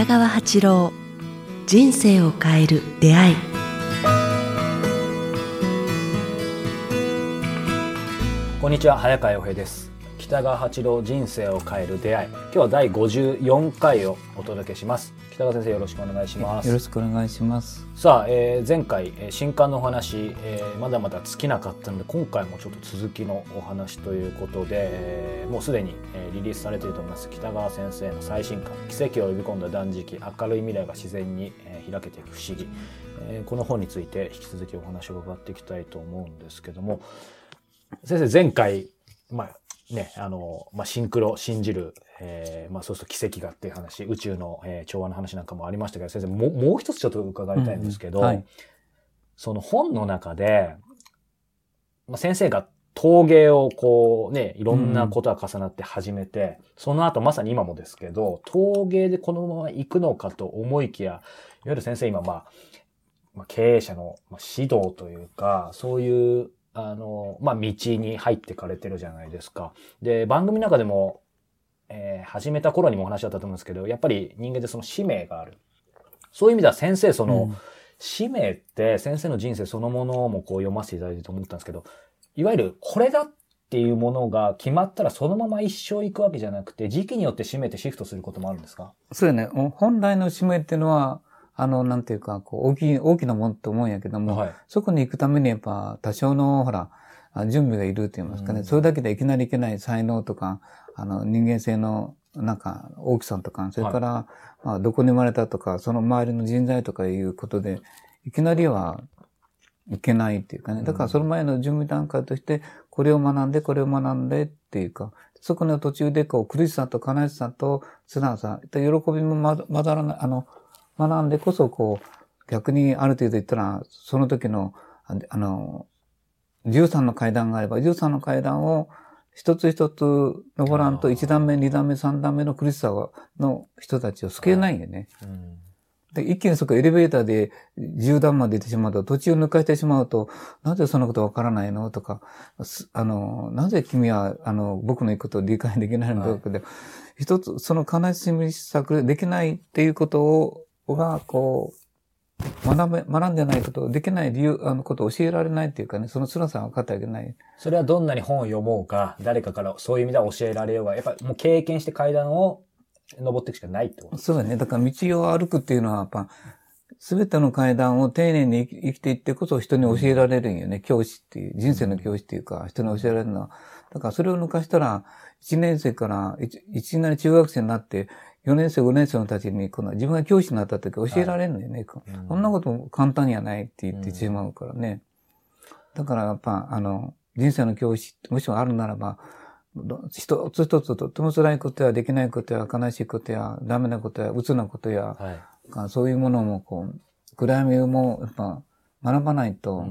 [0.00, 0.92] 北川八郎
[1.66, 3.36] 人生を変える出会い。
[8.62, 9.92] こんにちは早川洋平です。
[10.16, 12.28] 北川八郎人生を変える出会い。
[12.30, 15.12] 今日は第54回をお届けします。
[15.40, 16.68] 北川先生よろしくお願いします。
[16.68, 17.86] よろしくお願いします。
[17.94, 27.30] さあ、えー、前回、えー、新刊のお話、えー、まだまだ尽きなかったので今回もちょっと続きのお話ということで、えー、もうすでに、えー、リリースされていると思います。
[27.30, 32.68] 北川先生の最新刊「奇跡を呼び込んだ断食明るい未来が自然に、えー、開けていく不思議」
[33.30, 37.00] えー、この本について引き続きお話を伺っていきたいと思うんですけども
[38.04, 38.88] 先生前回
[39.30, 39.56] まあ
[39.90, 48.44] ね、あの、まあ、シンクロ、信じる、えー、まあ、そうすると奇跡がっていう話、宇宙の、えー、調和の話なんかもありましたけど、先生、もう、もう一つちょっと伺いたいんですけど、うんはい、
[49.36, 50.76] その本の中で、
[52.06, 61.22] まあ、先生が陶芸をこうね、いろんなことが重なって始めて、うん、その後まさに今もですけど、陶芸でこのまま行くのかと思いきや、いわ
[61.66, 62.44] ゆる先生今まあ、
[63.34, 69.72] まあ、経営者の指導というか、そういうあの、まあ、道に入ってかれてるじゃないですか。
[70.02, 71.20] で、番組の中でも、
[71.92, 75.58] えー、始めた頃にもお話だったと思うんですけど、やっぱり人間でその使命がある。
[76.32, 77.56] そういう意味では先生、その、うん、
[77.98, 81.84] 使命って先生の人生そのものもこう読ませていただいてと思ったんですけど、
[82.36, 83.32] いわゆるこれだっ
[83.68, 88.92] ていうものが決まったらそのまま一生行くわけじゃなくて、時期によって使命ってシフトすることもあるんですか？
[89.10, 89.48] そうよね。
[89.74, 91.20] 本来の使命っていうのは、
[91.56, 96.88] あの、なんていうか、こう、大きい、大きなもんと思うんやけども、はい、そこに行くためにやっぱ多少の、ほら、
[97.48, 100.60] 準備がいるって言いますかね、うん、それだけでいきなりいけない才能とか、
[100.96, 104.26] あの、人間性の、なんか、大きさとか、それから、は
[104.64, 107.80] い、まあ、どこに生まれたとか、その周りの人材とかいうことで、
[108.24, 109.00] いきなりは
[109.90, 110.82] いけないっていうかね。
[110.82, 118.90] だからその前の準備段階として、これを学んで、これを学んでっていうか、そこの途中でこう、苦しさと悲しさと素直さ、喜び
[119.22, 120.46] もままだらない、あの、
[120.98, 124.74] 学んでこそ、こう、逆にある程度言ったら、その時の、
[125.06, 125.86] あの、
[126.66, 128.88] 13の階段があれば、13の階段を
[129.34, 130.02] 一つ一つ
[130.58, 132.92] 登らんと1段目、2段目、3段目の苦しさ
[133.38, 135.08] の人たちを救えないよね。
[135.20, 135.58] はいうん。
[136.12, 140.28] で、一気にそこエレベーターで10段まで出てしまうと、途中抜かしてしまうと、
[140.62, 142.20] なぜそんなことわからないのとか、
[142.92, 146.68] あの、なぜ君は、あの、僕の言うことを理解できないのとかで、はい、
[147.20, 151.89] 一つ、その悲しみ作できないっていうことを、が、こう、
[152.64, 157.34] 学べ、学んでないこと、できない理由、あのことを教えられないっていうかね、その辛さが分かってあげない。
[157.58, 162.62] それはどんなに本を読もうか、誰かからそういう意味では教えられようが、やっぱもう経験して階段を
[163.18, 164.56] 登っていくしかないってことそうだね。
[164.56, 166.28] だから道を歩くっていうのは、やっぱ、
[166.98, 170.76] すべての階段を丁寧に生きていってこそ人に教えられるんよね。
[170.76, 173.50] うん、教師っていう、人生の教師っていうか、人に教えられるのは。
[173.90, 175.04] だからそれを抜かしたら、
[175.42, 178.08] 1年生からいきなり中学生になって、
[178.46, 179.92] 4年生、5年生のたちに、この。
[179.92, 181.78] 自分が教師になった時教えられるんだよね。
[181.80, 181.86] はい
[182.28, 185.02] そんなことも簡単にはないって言ってしまうからね。
[185.94, 189.18] だからやっぱ、あの、人生の教師、もしもあるならば、
[190.10, 195.16] 一つ一つとっても辛いことやできないことや悲しいことやダメなことや鬱なことや、
[195.72, 197.00] はい、そういうものもこう、
[197.36, 198.62] 暗闇もやっぱ
[199.04, 199.86] 学ばないと、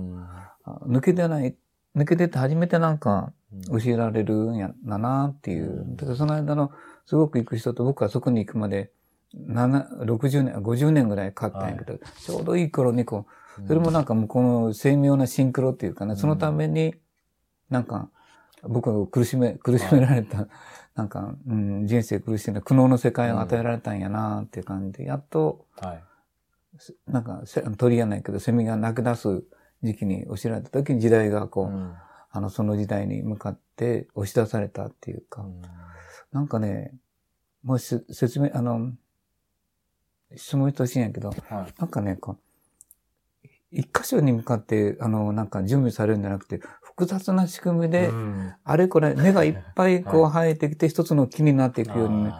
[0.88, 1.56] 抜け出ない、
[1.96, 3.32] 抜け出て初めてなんか
[3.72, 5.86] 教えられるんやだなっていう。
[5.96, 6.72] だからその間の
[7.10, 8.92] すごく行く人と僕はそこに行くまで、
[9.36, 13.26] 60年、50年ぐらいかかったんやけど、はい、ちょうどいい頃にこ
[13.58, 16.94] う、それもなんかもうこの精妙なシンクロっていうかね、そのために、
[17.72, 18.12] なんか、
[18.62, 20.48] 僕が苦しめ、苦しめられた、はい、
[20.94, 26.04] なんか、うん、人生苦しんだ苦悩の世界を与えられたんやなっていう感じで、やっと、はい、
[27.08, 27.42] なんか、
[27.80, 29.42] 鳥やないけど、セミが鳴き出す
[29.82, 31.96] 時期に教えられた時に時代がこう、うん、
[32.30, 35.62] あの、その時代に向かって押し出されたっていうか、うん
[36.32, 36.94] なんかね、
[37.64, 38.94] もう説明、あの、
[40.36, 52.34] 質問してほしいんやけど、はい、なんかね、こう、一箇所に向かって、あの、なんか準備されるんじゃなくて、複雑な仕組みで、うん、あれこれ、根がいっぱいこう生えてきて、一つの木になっていくようにね、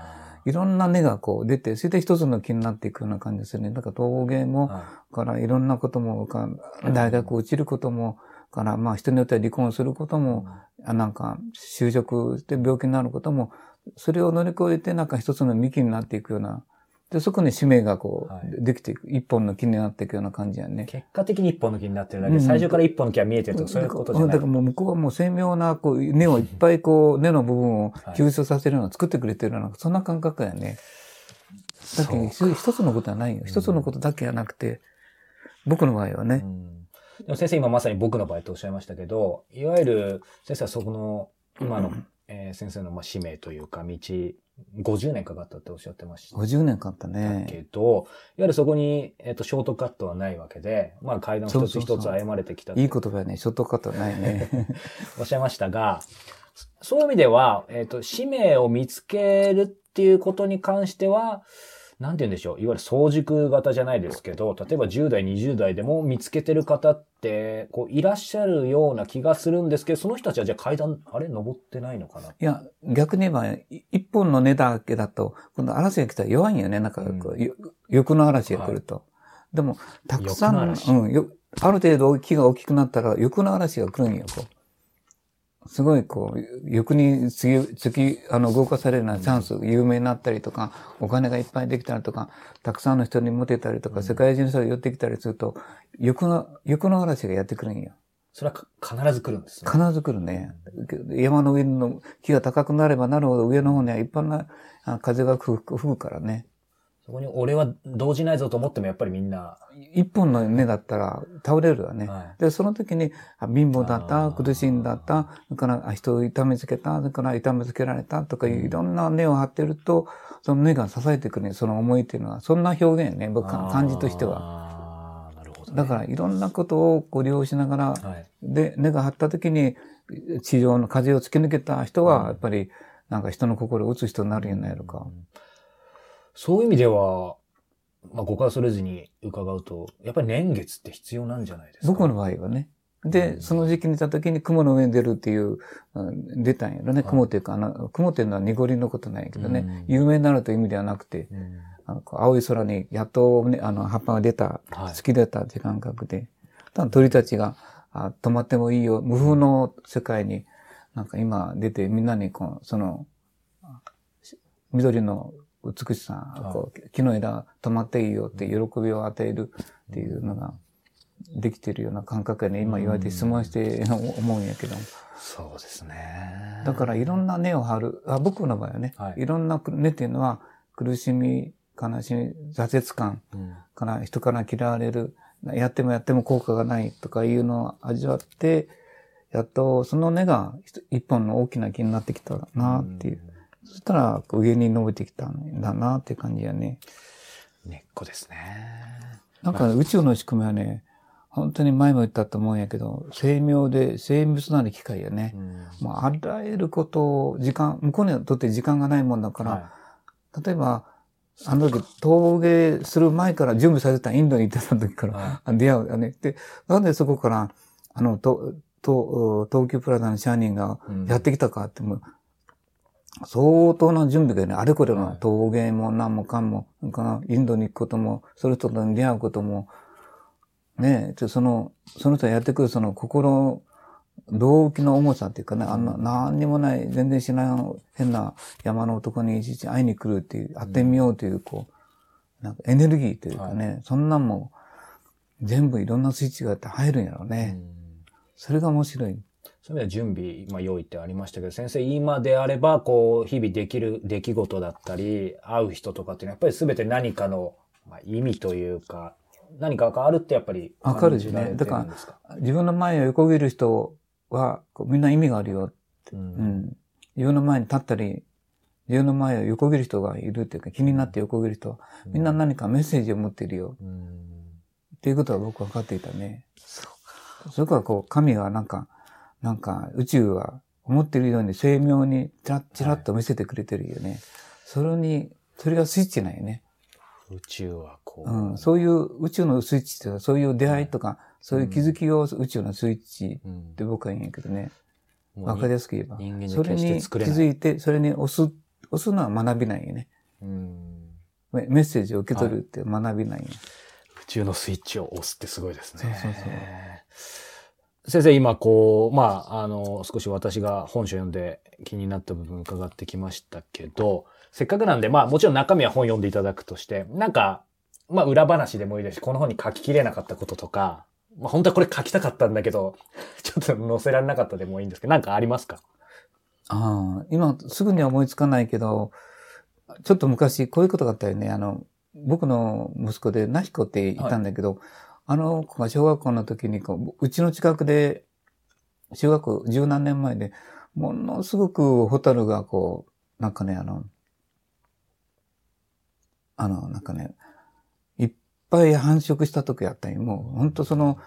[0.46, 0.52] い。
[0.52, 3.72] ろんな根がこう出て、それで一つの木になっていくような感じですよね。
[3.72, 6.28] だから陶芸も、はい、からいろんなことも、
[6.94, 8.18] 大学落ちることも、
[8.52, 10.46] から、まあ人によっては離婚することも、
[10.86, 11.38] うん、なんか
[11.80, 13.52] 就職して病気になることも、
[13.96, 16.64] それを乗り越えてなんか一つの幹になっていくような、
[17.10, 20.86] で、そこに使命がこう、はい、できていく、一本の木になっていくような感じやね。
[20.86, 24.30] 結果的に一本の木になってるだけで、うん、最初から一本の木は見えてるとか、そういうことじゃない。
[24.30, 30.78] だからもう向こうはもう精妙な、こう、根をいっぱいこう、根の部分を 吸収させるような、作ってくれてるような、そんな感覚やね。
[31.98, 33.42] だけど、一つのことはないよ。
[33.46, 34.82] 一つのことだけじゃなくて、
[35.66, 36.46] 僕の場合はね。
[37.26, 41.92] でも先生今まさに僕の場合とおっしゃいましたけど、いわゆる先生はそこの今の
[42.32, 43.98] えー、先生のまあ使命というか道
[44.82, 47.66] 50年かかったっておっしゃってました50年かかったけね。
[47.72, 48.06] ど、いわ
[48.38, 53.38] ゆるそこに、えっと、ショートカットはないわけで、まあ階段一つ一つ歩まれてきたといい言葉やね。
[53.38, 54.50] ショートカットはないね。
[55.20, 56.02] おっしゃいましたが、
[56.82, 61.44] そういう意味では、えっ、と、使命を見つけるっていうことに関しては、
[62.00, 62.62] なんて言うんでしょう。
[62.62, 72.30] いわゆる早熟型じゃないですけど、例えば10代、20代でも見つけてる方って、こう、いらっしゃるような気がするんですけど、その人たちはじゃあ階段、あれ登ってないのかな？
[72.30, 76.80] いや、逆に言えば、い一本の根だけだと、今度嵐が来たら弱いんよね。
[76.80, 77.54] なんかこう、よ
[77.90, 79.04] 欲の嵐が来ると。
[79.54, 79.76] でも、
[80.08, 81.28] たくさん、うん、よ、
[81.60, 84.59] ある程度木が大きくなったら欲の嵐が来るんよ、こう。
[85.70, 92.30] すごいこう、欲に突き、突き、あの、動かされるようなチャンス、有名になったりとか、お金がいっぱいできたりとか、
[92.64, 95.56] たくさんの人にモテたりとか、世界中の人が寄ってきたりすると、
[96.00, 97.92] 欲の、欲の嵐がやってくるんよ。
[98.34, 99.72] それはか必ず来るんですね。
[99.72, 100.56] 必ず来るね。
[101.12, 104.48] 山の上の木が高くなればなるほど上の方には一般な
[104.86, 106.48] あ風が吹くからね。
[107.10, 109.58] そこに俺は動じないぞと思ってもやっぱりみんな、
[109.96, 112.08] 一本の根だったら倒れるわね。
[112.08, 120.06] はで、その時に、あ貧乏だっあた、ー苦しんだった、それからあ人を痛めつけた、それから痛めつけられたとかいういろんな根を張ってると、
[120.44, 124.40] その根が支えてくるね、その思いっていうのは、そんな表現ね、僕か感じとしては。
[124.40, 125.32] は。
[125.36, 125.78] なるほど、ね。
[125.78, 128.28] だからいろんなことをこう利用しながら、はい。
[128.44, 129.76] で、根が張った時に、
[130.44, 132.70] 地上の風を突き抜けた人は、やっぱり、
[133.10, 135.08] なんか人の心を打つ人になるんやないのか。
[136.34, 137.36] そういう意味では、
[138.14, 141.92] まあ、誤解をそれずに伺うと、やっぱり年月って必要なんじゃないですか？
[141.92, 142.70] 僕の場合はね。
[143.06, 145.58] で、その時期にいた時に雲の上に出るっていう、
[145.94, 147.02] うん出たんやろね。
[147.04, 149.86] 雲っていうか、あの、雲っていうのは濁りのことなんやけどね。
[149.88, 151.60] 有名になるという意味ではなくて、うん。
[151.86, 154.94] あの青い空にやっと、ね、あの、葉っぱが出た、はい。
[154.94, 156.28] 突き出たっていう感覚で、
[156.74, 157.56] ただ鳥たちが、
[157.92, 160.46] あ止まってもいいよ、無風の世界に、
[160.94, 163.08] なんか今出てみんなにこう、その、
[164.74, 165.34] 緑の
[165.64, 166.54] 美しさ、はい。
[166.54, 169.52] こう木の枝止まっていいよって喜びを与える
[169.92, 170.54] っていうのが
[171.36, 173.84] できてるような感覚やね、今言われて質問して
[174.18, 174.76] 思うんやけど。
[175.18, 176.64] そうですね。
[176.66, 179.22] だからいろんな根を張る、あ僕の場合はね、はい。
[179.22, 180.40] い、ろんな根っていうのは
[180.76, 183.54] 苦しみ、悲しみ、挫折感うん。
[183.76, 188.70] から人から嫌われる、やってもやっても効果がないとかいうのを味わって、
[189.32, 193.22] やっとその根が一一本の大きな木になってきたなっていう。
[193.70, 196.80] そしたら上に伸びてきたんだなっていう感じやね。
[197.66, 198.38] 根っこですね。
[199.44, 200.84] なんか宇宙の仕組みはね、
[201.30, 205.36] 本当に前も言ったと思うんやけど、精妙で精密なる機械やね。
[205.80, 209.72] もうあらゆることを、時間、向こうにとって時間がないもんだから、は
[210.44, 210.86] 例えば、
[211.46, 216.16] あの時、陶芸する前から準備されてたインドに行ってた時から、はあ出会うよね。
[216.22, 216.36] で、
[216.68, 217.52] なんでそこから、
[217.94, 222.02] あの、と、と、東急プラザの社員がうんやってきたかってもう、
[223.26, 229.68] 相当な準備がね、あれこれのはい陶芸も何もかんも、それからインドに行くことも、その人と出会うことも、
[230.78, 233.62] ねでその、その人がやってくるその心、
[234.32, 237.66] 動機の重さっていうかね、あんな、何にもない、全然知らない
[237.96, 241.68] 変な山の男にいちいち会いに来るっていう、会ってみようという、こ
[242.42, 244.52] う、なんかエネルギーというかね、そんなんも、
[245.42, 247.58] 全部いろんなスイッチがあって入るんやろういね。
[247.74, 247.80] うん
[248.42, 249.20] それが面白い。
[249.62, 257.56] そういう意味では準備、まあ、用意ってありましたけど、先生、今であれば、こう、日々できる出来事だったり、会う人とかっていうのは、やっぱり全て何かの、
[257.90, 259.16] まあ、意味というか、
[259.60, 261.88] 何かがあるってやっぱりわかる感じられてだか
[262.30, 262.36] ら。
[262.38, 263.96] 自分の前を横切る人
[264.30, 265.72] は、みんな意味があるよ。
[266.14, 266.78] ううんん。
[267.16, 268.24] 自分の前に立ったり、
[268.88, 273.76] 自分の前を横切る人がいるっていうか、気になって横切る人は、みんな何かメッセージを持っているよ。
[273.82, 274.30] うん
[275.00, 276.46] っていうことは僕は分かっていたね。
[277.52, 278.88] それからこう、神がなんか、
[279.42, 284.20] なんか宇宙は思っているように精妙にチラッチラッと見せてくれてるよね。
[284.66, 286.64] それに、それがスイッチなんよね。
[287.32, 288.58] 宇宙はこう、うん。
[288.58, 294.72] そういう宇宙のスイッチってそういう出会いとか、そういう気づきを宇宙のスイッチうんって僕は言うんやけどね。
[295.36, 296.18] もうわかりやすく言えば。
[296.18, 298.52] 人間にそれ決してに気づいて、それに押す、
[298.92, 300.08] 押すのは学びなんよね。
[300.42, 301.00] うん
[301.52, 303.46] メメッセージを受け取るって学びなんよ。
[304.22, 306.04] 宇宙のスイッチを押すってすごいですね。
[306.22, 306.54] そうそうそう
[308.10, 317.62] 先生、今こう、まあ、あの、少し私が本書読んで気になった部分伺ってきましたけど、せっかくなんで、まあ、もちろん中身は本読んでいただくとして、なんか、
[318.10, 321.06] まあ、裏話でもいいですし、この本に書ききれなかったこととか、
[321.38, 322.96] まあ、本当はこれ書きたかったんだけど、
[323.44, 325.78] ちょっと載せられなかったでもいいんですけど、なんかありますか？
[326.70, 329.12] ああ、今すぐには思いつかないけど、
[330.04, 331.50] ちょっと昔こういうことがあったよね。
[331.50, 331.84] あの、
[332.16, 334.80] 僕の息子でナヒコっていたんだけど、
[335.32, 338.26] あの子が小学校の時にこう、うちの近くで、
[339.14, 340.52] 小学校十何年前で、
[340.96, 343.06] ものすごくホタルがこ
[343.40, 344.06] う、なんかね、あの、
[346.58, 347.36] あの、なんかね、
[348.18, 348.32] いっ
[348.72, 350.24] ぱい繁殖した時やったんよ。
[350.24, 351.20] もう、ほんとその、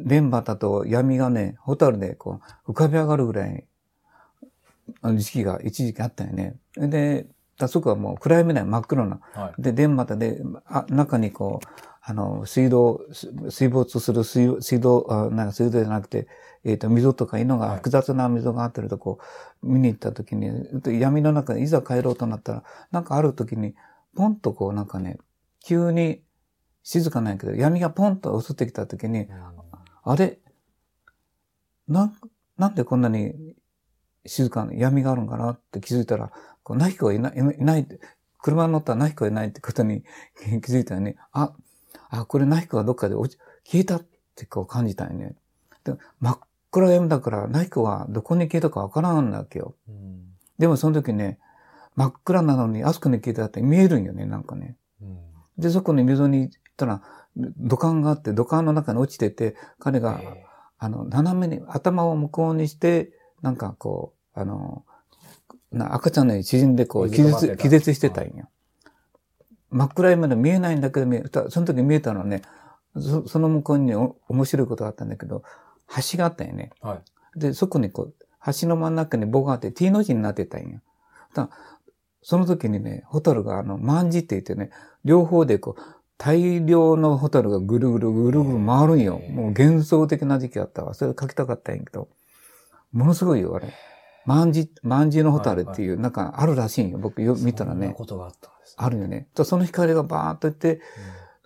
[0.00, 3.66] 電波だと闇がね、ホタルでこう、浮かび上がるぐらい、
[5.02, 6.56] あの時期が一時期あったよね。
[6.76, 7.26] で、
[7.58, 9.20] だそこはもう暗闇ない真っ黒な。
[9.34, 9.62] はい。
[9.62, 16.28] で、電波で、あ中にこう、あの、水道、す水没する水水道、あなんか水道じゃなくて、
[16.62, 19.18] えっ、と、溝とかいうのが、はい複雑な溝があってるとこ
[19.62, 20.50] う、見に行った時に、
[21.00, 23.74] 闇の中でいざ帰ろうとなったら、なんかある時に、
[24.14, 25.16] ポンとこう、なんかね、
[25.64, 26.22] 急に、
[26.82, 29.26] 静かなんやけど、闇がポンと襲ってきた時に、
[30.02, 30.38] あれ？
[31.88, 32.14] なん、
[32.58, 33.32] なんでこんなに
[34.26, 36.30] 静かな闇があるんかなって気づいたら、
[36.62, 37.88] こう、ナヒコがいない、いない
[38.38, 40.02] 車に乗ったらナヒコがいないってことに
[40.62, 41.16] 気づいたよね。
[41.32, 41.54] あ、
[42.20, 44.04] あ、これナヒコがどっかで落ち、消えたっ
[44.36, 45.34] てこう感じたよね。
[45.84, 46.38] で真っ
[46.70, 49.74] 暗闇だから、ナヒコがどこに消えたかわからんわけよ。
[49.88, 50.20] うん
[50.56, 51.38] でもその時ね、
[51.96, 54.76] 真っ暗なのにあそこに消えたって見えるんよね、なんかね。
[55.02, 55.18] うん
[55.58, 57.02] で、そこに溝に行ったら、
[57.36, 60.44] 土管があって、土管の中に落ちてて、彼が、え
[60.78, 64.84] あの、斜めに、頭を向こうにして、なんかこう、あの、
[65.70, 68.48] な赤ちゃんのように縮んでこう、気絶、気絶してたんよ。
[69.74, 72.42] 真っ暗いまで見えないんだけど見え、たその時見えたのはね、
[72.96, 75.42] そその向こうに面白いことがあったんだけど、
[76.12, 76.70] 橋があったよね。
[76.80, 77.02] ーは
[77.34, 77.40] い。
[77.40, 78.14] で、そこにこう、
[78.60, 80.80] 橋の真ん中に棒があって T の字になってたんよ。
[81.34, 81.50] だ
[82.22, 84.70] その時にね、ホタルがあの、万字って言ってね、
[85.04, 85.82] 両方でこう、
[86.18, 89.18] 大量のホタルがぐるぐるぐるぐる回るんよ。
[89.30, 90.94] もう幻想的な時期あったわ。
[90.94, 92.08] それ書きたかったんやけど、
[92.92, 93.74] ものすごいよ、あれ。
[94.24, 96.98] 万字、万字のホタルっていう、なんかあるらしいんよ。
[96.98, 98.53] 僕よ見たらね、そんなことがあった。
[98.76, 99.28] あるよね。
[99.34, 100.80] とその光がバーっといって、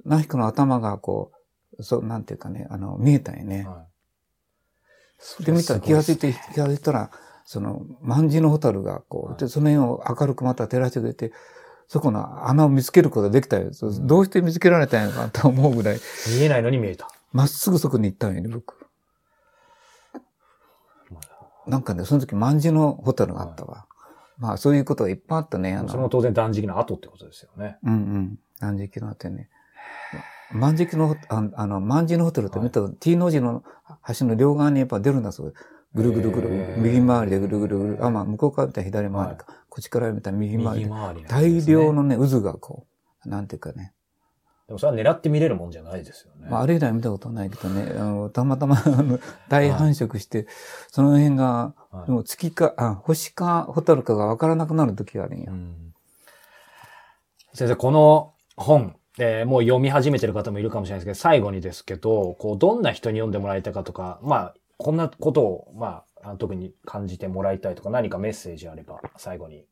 [0.04, 1.32] ナヒコの頭がこ
[1.78, 3.64] う、そう、なんていうかね、あの、見えたんよね。
[3.66, 3.88] うんはい
[5.40, 7.10] で、見たら気がついて、気がついたら、
[7.44, 11.32] その、万字のホタルが、こ、はいうで、その辺を明るくまた照らしてくれて、
[11.88, 13.72] そこの穴を見つけることができたよ。
[13.72, 17.08] そうどうして見つけられたんやかと思うぐらい、見えないのに見えた。
[17.32, 18.76] まっすぐそこに行ったんよね、僕。
[21.66, 23.87] なんかね、その時万字のホタルがあったわ。
[24.38, 25.74] まあ、そういうことがいっぱいあったね。
[25.74, 27.78] あそれも当然断食の後ってことですよね。
[27.82, 28.38] うんうん。
[28.60, 29.48] 断食のあってね。
[30.52, 33.62] 万食の、ああの、万字のホテルって見たら、T の字の
[34.18, 35.54] 橋の両側にやっぱ出るんだそう。
[35.94, 38.04] ぐるぐるぐるへー右回りでぐるぐるぐる。
[38.04, 39.46] あ、まあ、向こうから見たら左回りか。
[39.68, 42.86] こっちから見たら右回り回りなん大ですね量のね、渦がこ
[43.24, 43.92] う、なんていうかね。
[44.68, 46.46] でもそれは狙って見れるもんじゃないですよね。
[46.50, 48.76] まあ、あれ以来見たことないけどね、あのたまたま、
[49.48, 50.46] 大繁殖して、
[50.90, 55.52] その辺が、はいもう月か、あ、星か、ホタルかがわからなくなる時があるんよ。
[55.52, 55.94] うん
[57.54, 69.64] 先生、この本、えーもう読み始めてる方もいるかもしれないですけど、最後にですけど、こう、どんな人に読んでもらいたいかとか、まあ、こんなことを、まあ、あ特に感じてもらいたいとか、何かメッセージあれば、最後に。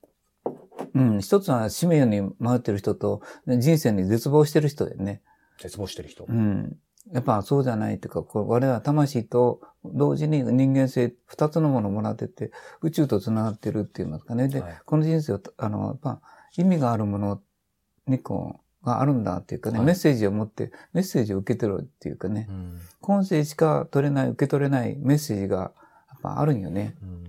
[0.96, 5.22] うん、一つは使命に回ってる人と、ね人生に絶望してる人でね。
[5.58, 6.24] 絶望してる人。
[6.28, 6.76] うん。
[7.12, 12.50] やっぱそうじゃないというか、こう我々は魂と同時に人間性二つのものをもらってて、
[12.82, 14.48] 宇宙と繋がってるっていうんですかね。
[14.48, 16.20] で、はいこの人生を、あの、やっぱ
[16.56, 17.40] 意味があるもの
[18.06, 25.70] にこう、があるんだっていうかね、はいメッセージを持って、メッセージを受け取るっていうかね、うん今世しか取れない、受け取れないメッセージがや
[26.16, 26.96] っぱあるんよね。
[27.02, 27.24] うん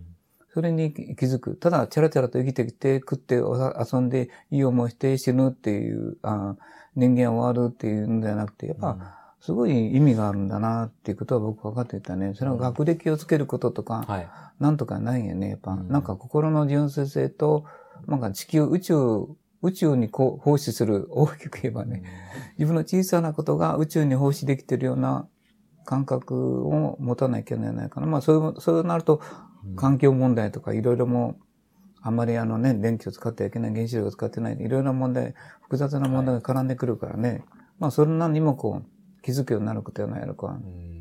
[0.57, 1.55] それに気づく。
[1.55, 6.55] ただ、チャラチャラと生きてきて、食ってお遊んで、いい思いして死ぬっていう、あ
[6.95, 12.33] 人間終わるっていうんじゃなくて、やっぱ、すごい意味があるんだなっていうことは僕分かっていたね。
[12.33, 14.27] それは学歴をつけることとか、はい。
[14.59, 15.51] なんとかないんやね。
[15.51, 17.65] やっぱ、うんなんか心の純粋性と、
[18.07, 19.27] なんか地球、宇宙、
[19.61, 22.01] 宇宙にこう放出する、大きく言えばね、
[22.57, 25.27] 自分の小さなことが宇宙に放出できてるような
[25.85, 28.07] 感覚を持たなきゃならないかな。
[28.07, 29.21] まあそういう、そうなると、
[29.75, 31.37] 環境問題とかいろいろも、
[32.01, 35.33] あんまりあのね、電気を使ってはいけない、原子力を使ってない、いろいろな問題、
[35.63, 37.43] 複雑な問題が絡んでくるからね。
[37.79, 40.47] まあそんなにもこう、気づくようになることはないのか。
[40.47, 40.97] うん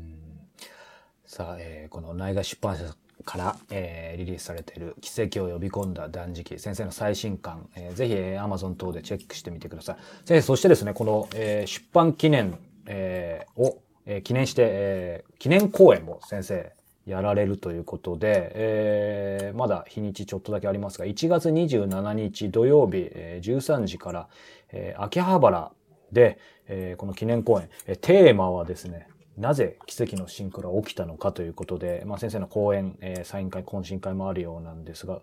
[1.25, 2.83] さあ、えーこの内外出版社
[3.25, 9.97] から、えーリリースされている奇跡を呼び込んだ断食先生の最新刊、えーぜひ、えー Amazon 等でチェックしてみてください。
[10.25, 16.71] 先生、そしてですね、この、えー出版記念、えーを、えー記念して、えー記念講演も先生
[17.07, 24.27] やられるということで、えーまだ日にちちょっとだけありますが、1月27日土曜日、えー13時から、
[24.71, 25.71] えー秋葉原
[26.11, 26.37] で、
[26.67, 35.21] えーこの記念講演、えーテーマはですね、なぜ奇跡のシンクロが起きたのかということで、まあ、先生の講演、えーサイン会、懇親会もあるようなんですが、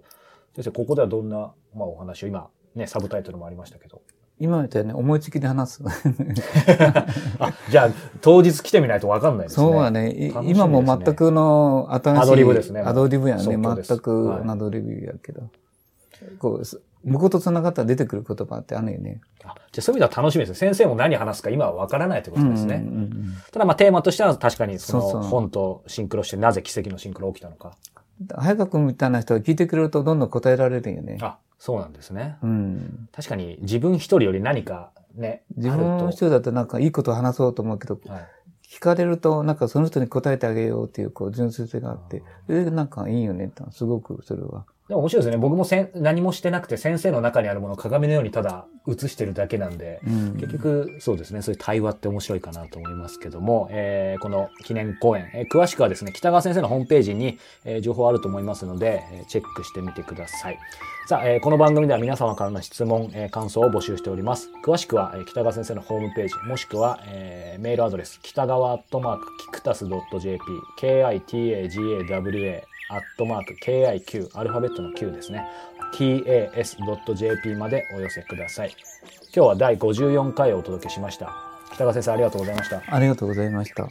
[0.56, 4.00] 先生、ここではどんな、まあ、お話を今、ね、サブタイトルもありましたけど。
[4.38, 5.82] 今みたいに思いつきで話す。
[7.38, 9.66] あ、じゃあ、当日来てみないとわかんないですね。
[9.66, 13.42] そうはね、ね今も全くの新しいアドリブですねアドリブやね。
[13.44, 15.42] 全くはいアドリブやけど。
[16.38, 19.20] こうす向こうと繋がったら出てくる言葉ってあるよね。
[19.44, 20.54] あじゃあそういう意味では楽しみですね。
[20.54, 22.76] 先生も何話すか今はわからないということですね。
[22.76, 27.76] うんうんうんただまあテーマとしては確かにそそうそうの本とシンクロしてなぜ奇跡のシンクロが起きたのか。
[28.36, 31.18] 早川君みたいな人が聞いてくれるとどんどん答えられるよね。
[31.20, 32.36] あ、そうなんですね。
[32.42, 33.08] うん。
[33.12, 38.00] 確かに自分一人より何かね、自分の人だとなんかいいことを話そうと思うけど。
[38.06, 38.28] はい
[38.74, 44.64] 聞かれるとなんかその人に答えてあげようっていうこう純粋性があって、それでなんかいいよねってすごくそれは。
[44.88, 45.38] でも面白いですね。
[45.38, 60.58] 僕もせん何もしてなくて先生の中にあるものを鏡のようにただ映してるだけなんで、うん結局そうですね、そういう対話って面白いかなと思いますけども、えーこの記念講演、えー詳しくはですね、北川先生のホームページに、えー情報あると思いますので、えーチェックしてみてください。
[61.08, 64.50] さあ、えーこの番組では皆様からの質問、えー感想を募集しております。
[64.62, 70.38] 詳しくは、えー北川先生のホームページ、もしくは、えーメールアドレス、北川アットマーク、キクタス .jp、
[70.78, 72.60] kitagawa
[72.90, 75.46] アットマーク KIQ アルファベットの Q ですね。
[75.94, 78.74] Tas.jp までお寄せください。
[79.34, 81.32] 今日は第54回をお届けしました。
[81.72, 82.82] 北川先生ありがとうございました。
[82.86, 83.88] ありがとうございました。